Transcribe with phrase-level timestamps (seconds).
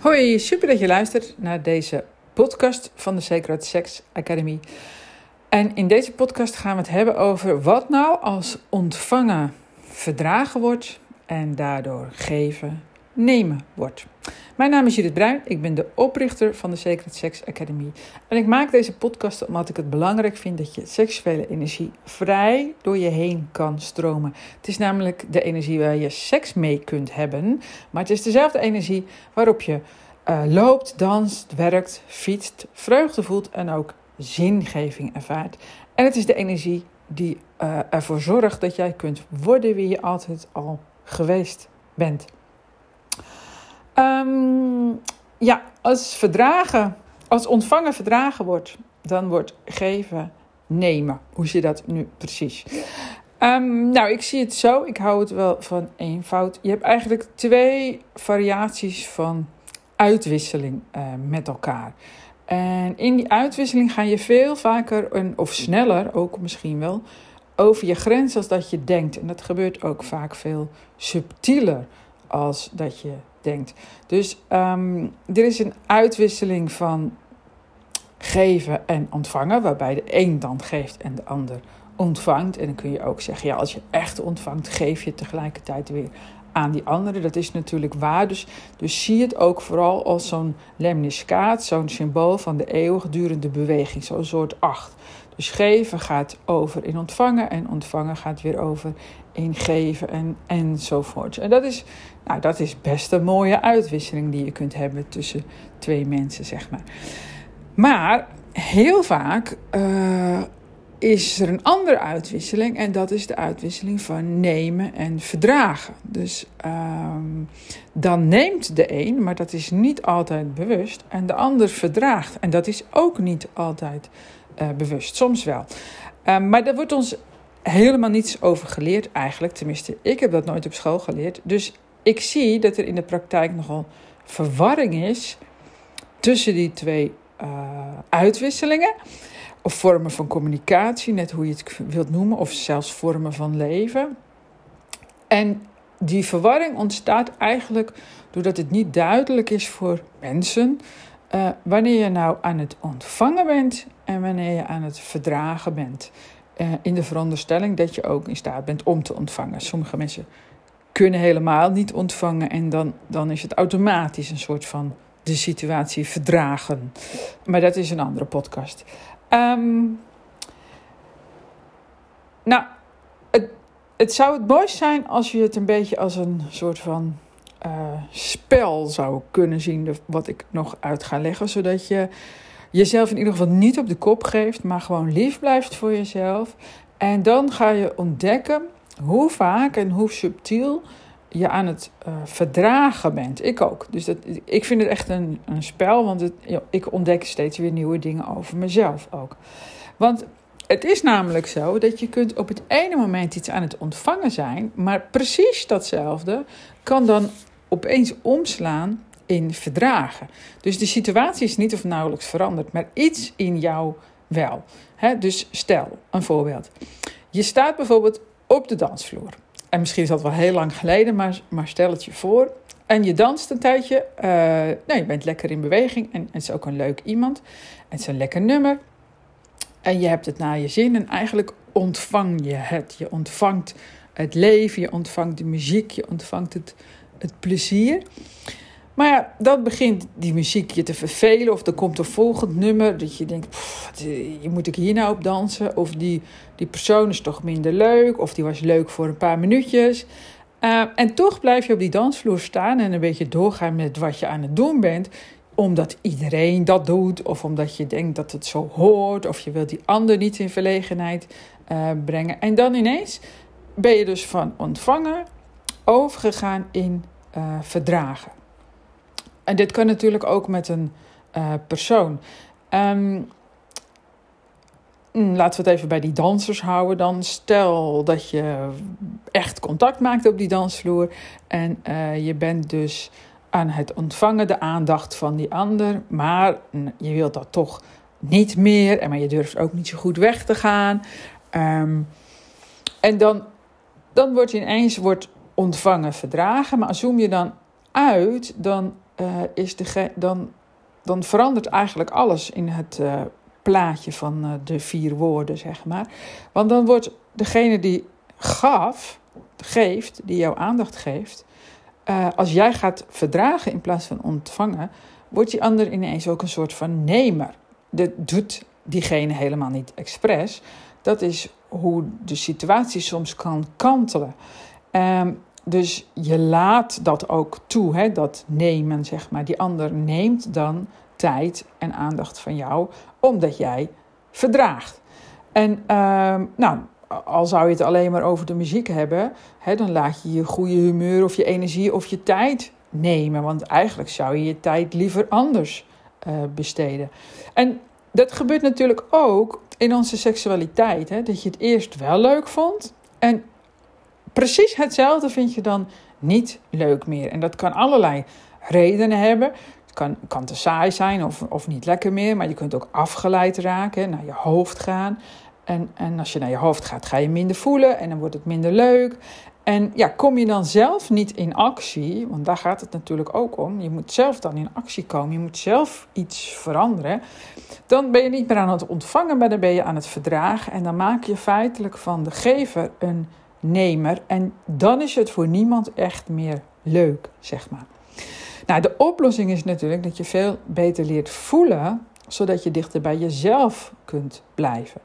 [0.00, 4.60] Hoi, super dat je luistert naar deze podcast van de Sacred Sex Academy.
[5.48, 11.00] En in deze podcast gaan we het hebben over wat nou als ontvangen verdragen wordt
[11.26, 12.82] en daardoor geven
[13.12, 14.06] nemen wordt.
[14.56, 17.92] Mijn naam is Judith Bruin, ik ben de oprichter van de Sacred Sex Academy.
[18.28, 22.74] En ik maak deze podcast omdat ik het belangrijk vind dat je seksuele energie vrij
[22.82, 24.34] door je heen kan stromen.
[24.56, 28.58] Het is namelijk de energie waar je seks mee kunt hebben, maar het is dezelfde
[28.58, 29.80] energie waarop je
[30.28, 35.56] uh, loopt, danst, werkt, fietst, vreugde voelt en ook zingeving ervaart.
[35.94, 40.00] En het is de energie die uh, ervoor zorgt dat jij kunt worden wie je
[40.00, 42.24] altijd al geweest bent.
[44.00, 45.00] Um,
[45.38, 46.96] ja, als verdragen,
[47.28, 50.32] als ontvangen verdragen wordt, dan wordt geven
[50.66, 51.20] nemen.
[51.32, 52.64] Hoe je dat nu precies?
[53.38, 54.82] Um, nou, ik zie het zo.
[54.82, 56.58] Ik hou het wel van eenvoud.
[56.62, 59.46] Je hebt eigenlijk twee variaties van
[59.96, 61.94] uitwisseling uh, met elkaar.
[62.44, 67.02] En in die uitwisseling ga je veel vaker, een, of sneller ook misschien wel,
[67.56, 69.20] over je grens als dat je denkt.
[69.20, 71.86] En dat gebeurt ook vaak veel subtieler
[72.26, 73.74] als dat je denkt.
[74.06, 77.16] Dus um, er is een uitwisseling van
[78.18, 81.60] geven en ontvangen, waarbij de een dan geeft en de ander
[81.96, 82.58] ontvangt.
[82.58, 86.08] En dan kun je ook zeggen, ja, als je echt ontvangt, geef je tegelijkertijd weer
[86.52, 87.20] aan die andere.
[87.20, 88.28] Dat is natuurlijk waar.
[88.28, 88.46] Dus,
[88.76, 94.24] dus zie het ook vooral als zo'n lemniscaat, zo'n symbool van de eeuwigdurende beweging, zo'n
[94.24, 94.94] soort acht.
[95.36, 98.92] Dus geven gaat over in ontvangen en ontvangen gaat weer over
[99.32, 101.38] in geven en, enzovoort.
[101.38, 101.84] En dat is,
[102.24, 105.42] nou, dat is best een mooie uitwisseling die je kunt hebben tussen
[105.78, 106.82] twee mensen, zeg maar.
[107.74, 110.42] Maar heel vaak uh,
[110.98, 115.94] is er een andere uitwisseling en dat is de uitwisseling van nemen en verdragen.
[116.02, 117.48] Dus um,
[117.92, 122.38] dan neemt de een, maar dat is niet altijd bewust, en de ander verdraagt.
[122.38, 124.08] En dat is ook niet altijd
[124.62, 125.64] uh, bewust, soms wel.
[126.24, 127.16] Um, maar daar wordt ons
[127.62, 129.52] helemaal niets over geleerd eigenlijk.
[129.52, 131.40] Tenminste, ik heb dat nooit op school geleerd.
[131.42, 131.72] Dus
[132.02, 133.86] ik zie dat er in de praktijk nogal
[134.24, 135.38] verwarring is
[136.20, 137.12] tussen die twee
[137.42, 137.48] uh,
[138.08, 138.94] uitwisselingen
[139.62, 144.16] of vormen van communicatie, net hoe je het wilt noemen, of zelfs vormen van leven.
[145.28, 145.66] En
[145.98, 147.92] die verwarring ontstaat eigenlijk
[148.30, 150.80] doordat het niet duidelijk is voor mensen
[151.34, 156.10] uh, wanneer je nou aan het ontvangen bent en wanneer je aan het verdragen bent.
[156.56, 159.60] Uh, in de veronderstelling dat je ook in staat bent om te ontvangen.
[159.60, 160.26] Sommige mensen
[161.00, 166.06] kunnen helemaal niet ontvangen en dan, dan is het automatisch een soort van de situatie
[166.06, 166.92] verdragen.
[167.44, 168.84] Maar dat is een andere podcast.
[169.30, 170.00] Um,
[172.42, 172.62] nou,
[173.30, 173.48] het,
[173.96, 177.16] het zou het mooist zijn als je het een beetje als een soort van
[177.66, 177.72] uh,
[178.10, 182.08] spel zou kunnen zien, wat ik nog uit ga leggen, zodat je
[182.70, 186.56] jezelf in ieder geval niet op de kop geeft, maar gewoon lief blijft voor jezelf.
[186.96, 188.62] En dan ga je ontdekken
[189.02, 190.82] hoe vaak en hoe subtiel
[191.28, 193.44] je aan het uh, verdragen bent.
[193.44, 193.86] Ik ook.
[193.90, 196.30] Dus dat, ik vind het echt een, een spel, want
[196.70, 199.36] ik ontdek steeds weer nieuwe dingen over mezelf ook.
[199.96, 200.24] Want
[200.66, 204.30] het is namelijk zo dat je kunt op het ene moment iets aan het ontvangen
[204.30, 206.44] zijn, maar precies datzelfde
[206.82, 207.28] kan dan
[207.68, 210.28] opeens omslaan in verdragen.
[210.60, 213.94] Dus de situatie is niet of nauwelijks veranderd, maar iets in jou
[214.26, 214.64] wel.
[215.18, 216.70] Dus stel, een voorbeeld.
[217.30, 218.20] Je staat bijvoorbeeld
[218.52, 219.34] op de dansvloer.
[219.68, 222.52] En misschien is dat wel heel lang geleden, maar, maar stel het je voor.
[222.86, 224.06] En je danst een tijdje.
[224.86, 227.38] Nou, je bent lekker in beweging en het is ook een leuk iemand.
[227.78, 228.78] En het is een lekker nummer.
[229.80, 232.94] En je hebt het naar je zin en eigenlijk ontvang je het.
[232.98, 233.74] Je ontvangt
[234.12, 236.74] het leven, je ontvangt de muziek, je ontvangt het,
[237.18, 238.02] het plezier.
[239.00, 241.52] Maar dan begint die muziek je te vervelen.
[241.52, 243.56] Of er komt een volgend nummer dat je denkt,
[244.40, 245.76] je moet ik hier nou op dansen?
[245.76, 246.22] Of die,
[246.54, 248.20] die persoon is toch minder leuk.
[248.20, 250.06] Of die was leuk voor een paar minuutjes.
[250.60, 254.18] Uh, en toch blijf je op die dansvloer staan en een beetje doorgaan met wat
[254.18, 255.08] je aan het doen bent.
[255.54, 257.22] Omdat iedereen dat doet.
[257.22, 259.26] Of omdat je denkt dat het zo hoort.
[259.26, 261.26] Of je wilt die ander niet in verlegenheid
[261.72, 262.40] uh, brengen.
[262.40, 263.20] En dan ineens
[263.74, 265.24] ben je dus van ontvangen
[265.84, 267.04] overgegaan in
[267.60, 268.38] verdragen.
[269.50, 270.92] En dit kan natuurlijk ook met een
[271.36, 272.20] uh, persoon.
[272.70, 273.28] Um,
[275.12, 277.22] laten we het even bij die dansers houden dan.
[277.22, 278.68] Stel dat je
[279.30, 281.12] echt contact maakt op die dansvloer
[281.46, 283.10] en uh, je bent dus
[283.50, 286.56] aan het ontvangen de aandacht van die ander, maar
[286.98, 287.82] je wilt dat toch
[288.18, 291.02] niet meer en maar je durft ook niet zo goed weg te gaan.
[291.50, 292.00] Ehm,
[293.00, 293.42] en dan,
[294.12, 296.78] dan wordt ineens wordt ontvangen verdragen.
[296.78, 297.52] Maar zoom je dan
[297.92, 300.50] uit, dan, uh, is de, dan,
[301.02, 303.20] dan verandert eigenlijk alles in het uh,
[303.62, 306.06] plaatje van uh, de vier woorden, zeg maar.
[306.52, 309.20] Want dan wordt degene die gaf,
[309.56, 311.44] geeft, die jouw aandacht geeft,
[312.36, 314.90] als jij gaat verdragen in plaats van ontvangen,
[315.28, 317.54] wordt die ander ineens ook een soort van nemer.
[317.90, 320.62] Dat doet diegene helemaal niet expres.
[321.02, 324.34] Dat is hoe de situatie soms kan kantelen.
[324.92, 329.44] Um, dus je laat dat ook toe, hè, dat nemen, zeg maar.
[329.44, 330.86] Die ander neemt dan
[331.16, 332.88] tijd en aandacht van jou,
[333.20, 333.88] omdat jij
[334.30, 335.00] verdraagt.
[335.52, 336.78] En uh, nou,
[337.24, 340.44] al zou je het alleen maar over de muziek hebben, hè, dan laat je je
[340.44, 343.42] goede humeur of je energie of je tijd nemen.
[343.42, 345.86] Want eigenlijk zou je je tijd liever anders
[346.28, 347.10] uh, besteden.
[347.54, 347.80] En
[348.12, 351.08] dat gebeurt natuurlijk ook in onze seksualiteit.
[351.08, 351.22] Hè?
[351.22, 353.44] Dat je het eerst wel leuk vond en
[354.32, 355.88] precies hetzelfde vind je dan
[356.18, 357.30] niet leuk meer.
[357.30, 358.24] En dat kan allerlei
[358.60, 359.52] redenen hebben.
[359.86, 362.88] Het kan, kan te saai zijn of, of niet lekker meer, maar je kunt ook
[362.90, 365.18] afgeleid raken, naar je hoofd gaan.
[365.64, 368.34] En, en als je naar je hoofd gaat, ga je minder voelen en dan wordt
[368.34, 369.16] het minder leuk.
[369.62, 373.58] En ja, kom je dan zelf niet in actie, want daar gaat het natuurlijk ook
[373.58, 373.80] om.
[373.80, 377.22] Je moet zelf dan in actie komen, je moet zelf iets veranderen.
[377.86, 380.72] Dan ben je niet meer aan het ontvangen, maar dan ben je aan het verdragen.
[380.72, 383.28] En dan maak je feitelijk van de gever een
[384.26, 387.86] En dan is het voor niemand echt meer leuk, zeg maar.
[388.66, 393.16] Nou, de oplossing is natuurlijk dat je veel beter leert voelen, zodat je dichter bij
[393.16, 395.00] jezelf kunt blijven.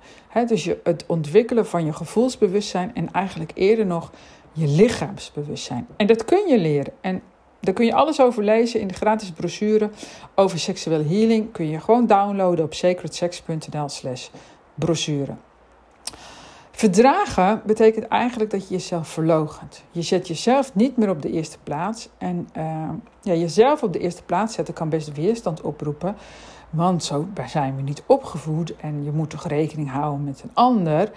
[0.47, 4.11] dus je, het ontwikkelen van je gevoelsbewustzijn en eigenlijk eerder nog
[4.51, 5.87] je lichaamsbewustzijn.
[5.97, 6.93] En dat kun je leren.
[7.01, 7.21] En
[7.59, 9.89] daar kun je alles over lezen in de gratis brochure
[10.35, 11.51] over seksuele healing.
[11.51, 14.27] Kun je gewoon downloaden op sacredsex.nl/slash
[14.75, 15.35] brochure.
[16.75, 19.83] Verdragen betekent eigenlijk dat je jezelf verloochent.
[19.91, 22.09] Je zet jezelf niet meer op de eerste plaats.
[22.17, 22.89] En uh,
[23.21, 26.15] ja, jezelf op de eerste plaats zetten kan best weerstand oproepen.
[26.69, 31.11] Want zo zijn we niet opgevoed en je moet toch rekening houden met een ander.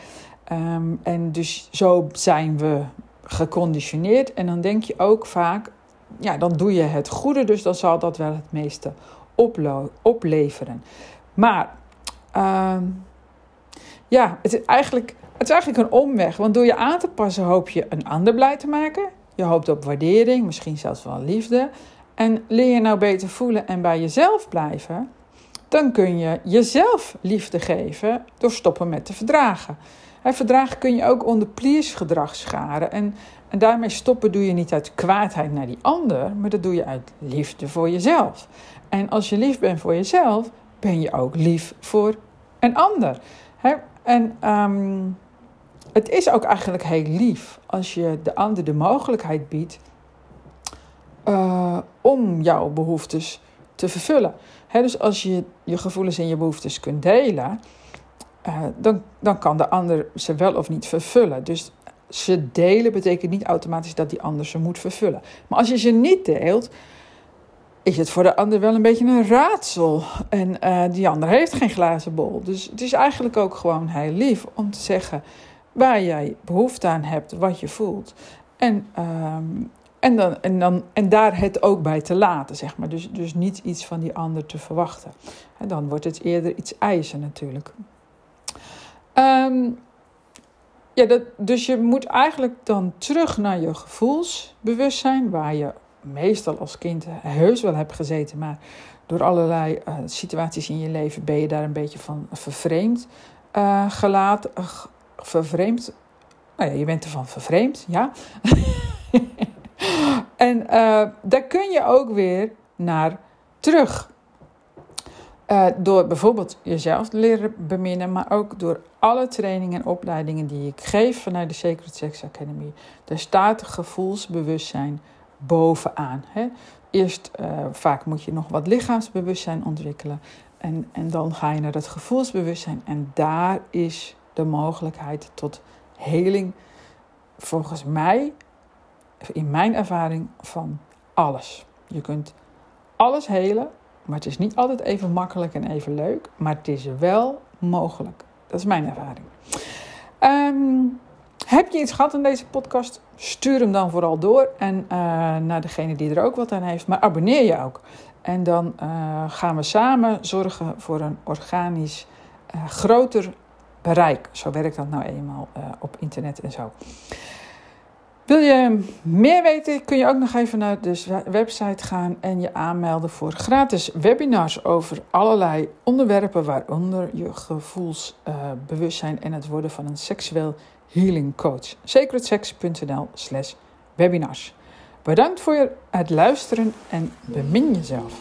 [0.53, 2.83] Um, en dus zo zijn we
[3.23, 4.35] geconditioneerd.
[4.35, 5.71] En dan denk je ook vaak,
[6.21, 8.93] ja, dan doe je het goede, dus dan zal dat wel het meeste
[10.03, 10.83] opleveren.
[11.35, 11.77] Maar
[12.37, 12.77] uh,
[14.09, 17.45] ja, het is eigenlijk het is eigenlijk een omweg, want door je aan te passen
[17.45, 19.09] hoop je een ander blij te maken.
[19.35, 21.71] Je hoopt op waardering, misschien zelfs wel liefde.
[22.15, 25.11] En leer je nou beter voelen en bij jezelf blijven,
[25.69, 29.77] dan kun je jezelf liefde geven door stoppen met te verdragen.
[30.23, 32.93] En verdragen kun je ook onder please gedrag scharen.
[32.93, 33.15] En,
[33.49, 36.85] en daarmee stoppen doe je niet uit kwaadheid naar die ander, maar dat doe je
[36.85, 38.49] uit liefde voor jezelf.
[38.89, 42.15] En als je lief bent voor jezelf, ben je ook lief voor
[42.59, 43.19] een ander.
[44.09, 45.17] En um,
[45.93, 49.79] het is ook eigenlijk heel lief als je de ander de mogelijkheid biedt
[51.29, 53.41] uh, om jouw behoeftes
[53.75, 54.35] te vervullen.
[54.73, 57.61] dus als je je gevoelens en je behoeftes kunt delen,
[58.49, 61.45] uh, dan, dan kan de ander ze wel of niet vervullen.
[61.45, 61.73] Dus
[62.09, 65.23] ze delen betekent niet automatisch dat die ander ze moet vervullen.
[65.47, 66.71] Maar als je ze niet deelt,
[67.83, 70.03] is het voor de ander wel een beetje een raadsel.
[70.29, 72.41] En uh, die ander heeft geen glazen bol.
[72.45, 75.23] Dus het is eigenlijk ook gewoon heel lief om te zeggen
[75.79, 78.15] waar jij behoefte aan hebt, wat je voelt.
[78.57, 79.45] En, ehm,
[79.99, 82.89] en, dan, en, dan, en daar het ook bij te laten, zeg maar.
[82.89, 85.13] Dus, dus niet iets van die ander te verwachten.
[85.59, 87.73] En dan wordt het eerder iets eisen natuurlijk.
[89.15, 89.79] Um,
[90.95, 96.79] ja, dat, dus je moet eigenlijk dan terug naar je gevoelsbewustzijn, waar je meestal als
[96.79, 98.59] kind heus wel hebt gezeten, maar
[99.07, 103.07] door allerlei uh, situaties in je leven ben je daar een beetje van vervreemd
[103.57, 104.51] uh, gelaten,
[105.23, 105.93] vervreemd.
[106.57, 108.11] Nou ja, je bent ervan vervreemd, ja.
[110.37, 113.19] en uh, daar kun je ook weer naar
[113.61, 114.11] terug.
[115.49, 120.69] Uh, door bijvoorbeeld jezelf te leren beminnen, maar ook door alle trainingen en opleidingen die
[120.69, 122.73] ik geef vanuit de Sacred Sex Academy.
[123.05, 125.01] Daar staat gevoelsbewustzijn
[125.37, 126.25] bovenaan.
[126.27, 126.49] Hè?
[126.91, 130.21] Eerst, uh, vaak moet je nog wat lichaamsbewustzijn ontwikkelen.
[130.59, 132.83] En, en dan ga je naar dat gevoelsbewustzijn.
[132.85, 135.61] En daar is de mogelijkheid tot
[135.97, 136.53] heling,
[137.39, 138.33] volgens mij,
[139.33, 140.79] in mijn ervaring, van
[141.15, 141.67] alles.
[141.87, 142.35] Je kunt
[142.97, 143.71] alles helen,
[144.05, 148.25] maar het is niet altijd even makkelijk en even leuk, maar het is wel mogelijk.
[148.47, 149.27] Dat is mijn ervaring.
[150.21, 151.01] Um,
[151.47, 153.01] heb je iets gehad in deze podcast?
[153.17, 154.89] Stuur hem dan vooral door en uh,
[155.37, 156.87] naar degene die er ook wat aan heeft.
[156.87, 157.81] Maar abonneer je ook.
[158.23, 162.07] En dan uh, gaan we samen zorgen voor een organisch,
[162.55, 163.35] uh, groter
[163.83, 164.29] bereik.
[164.33, 166.73] Zo werkt dat nou eenmaal uh, op internet en zo.
[168.29, 172.55] Wil je meer weten, kun je ook nog even naar de website gaan en je
[172.55, 179.97] aanmelden voor gratis webinars over allerlei onderwerpen, waaronder je gevoelsbewustzijn en het worden van een
[179.97, 180.55] seksueel
[180.93, 181.75] healing coach.
[181.85, 183.55] secretsex.nl slash
[183.95, 184.55] webinars.
[185.03, 188.21] Bedankt voor het luisteren en bemin jezelf.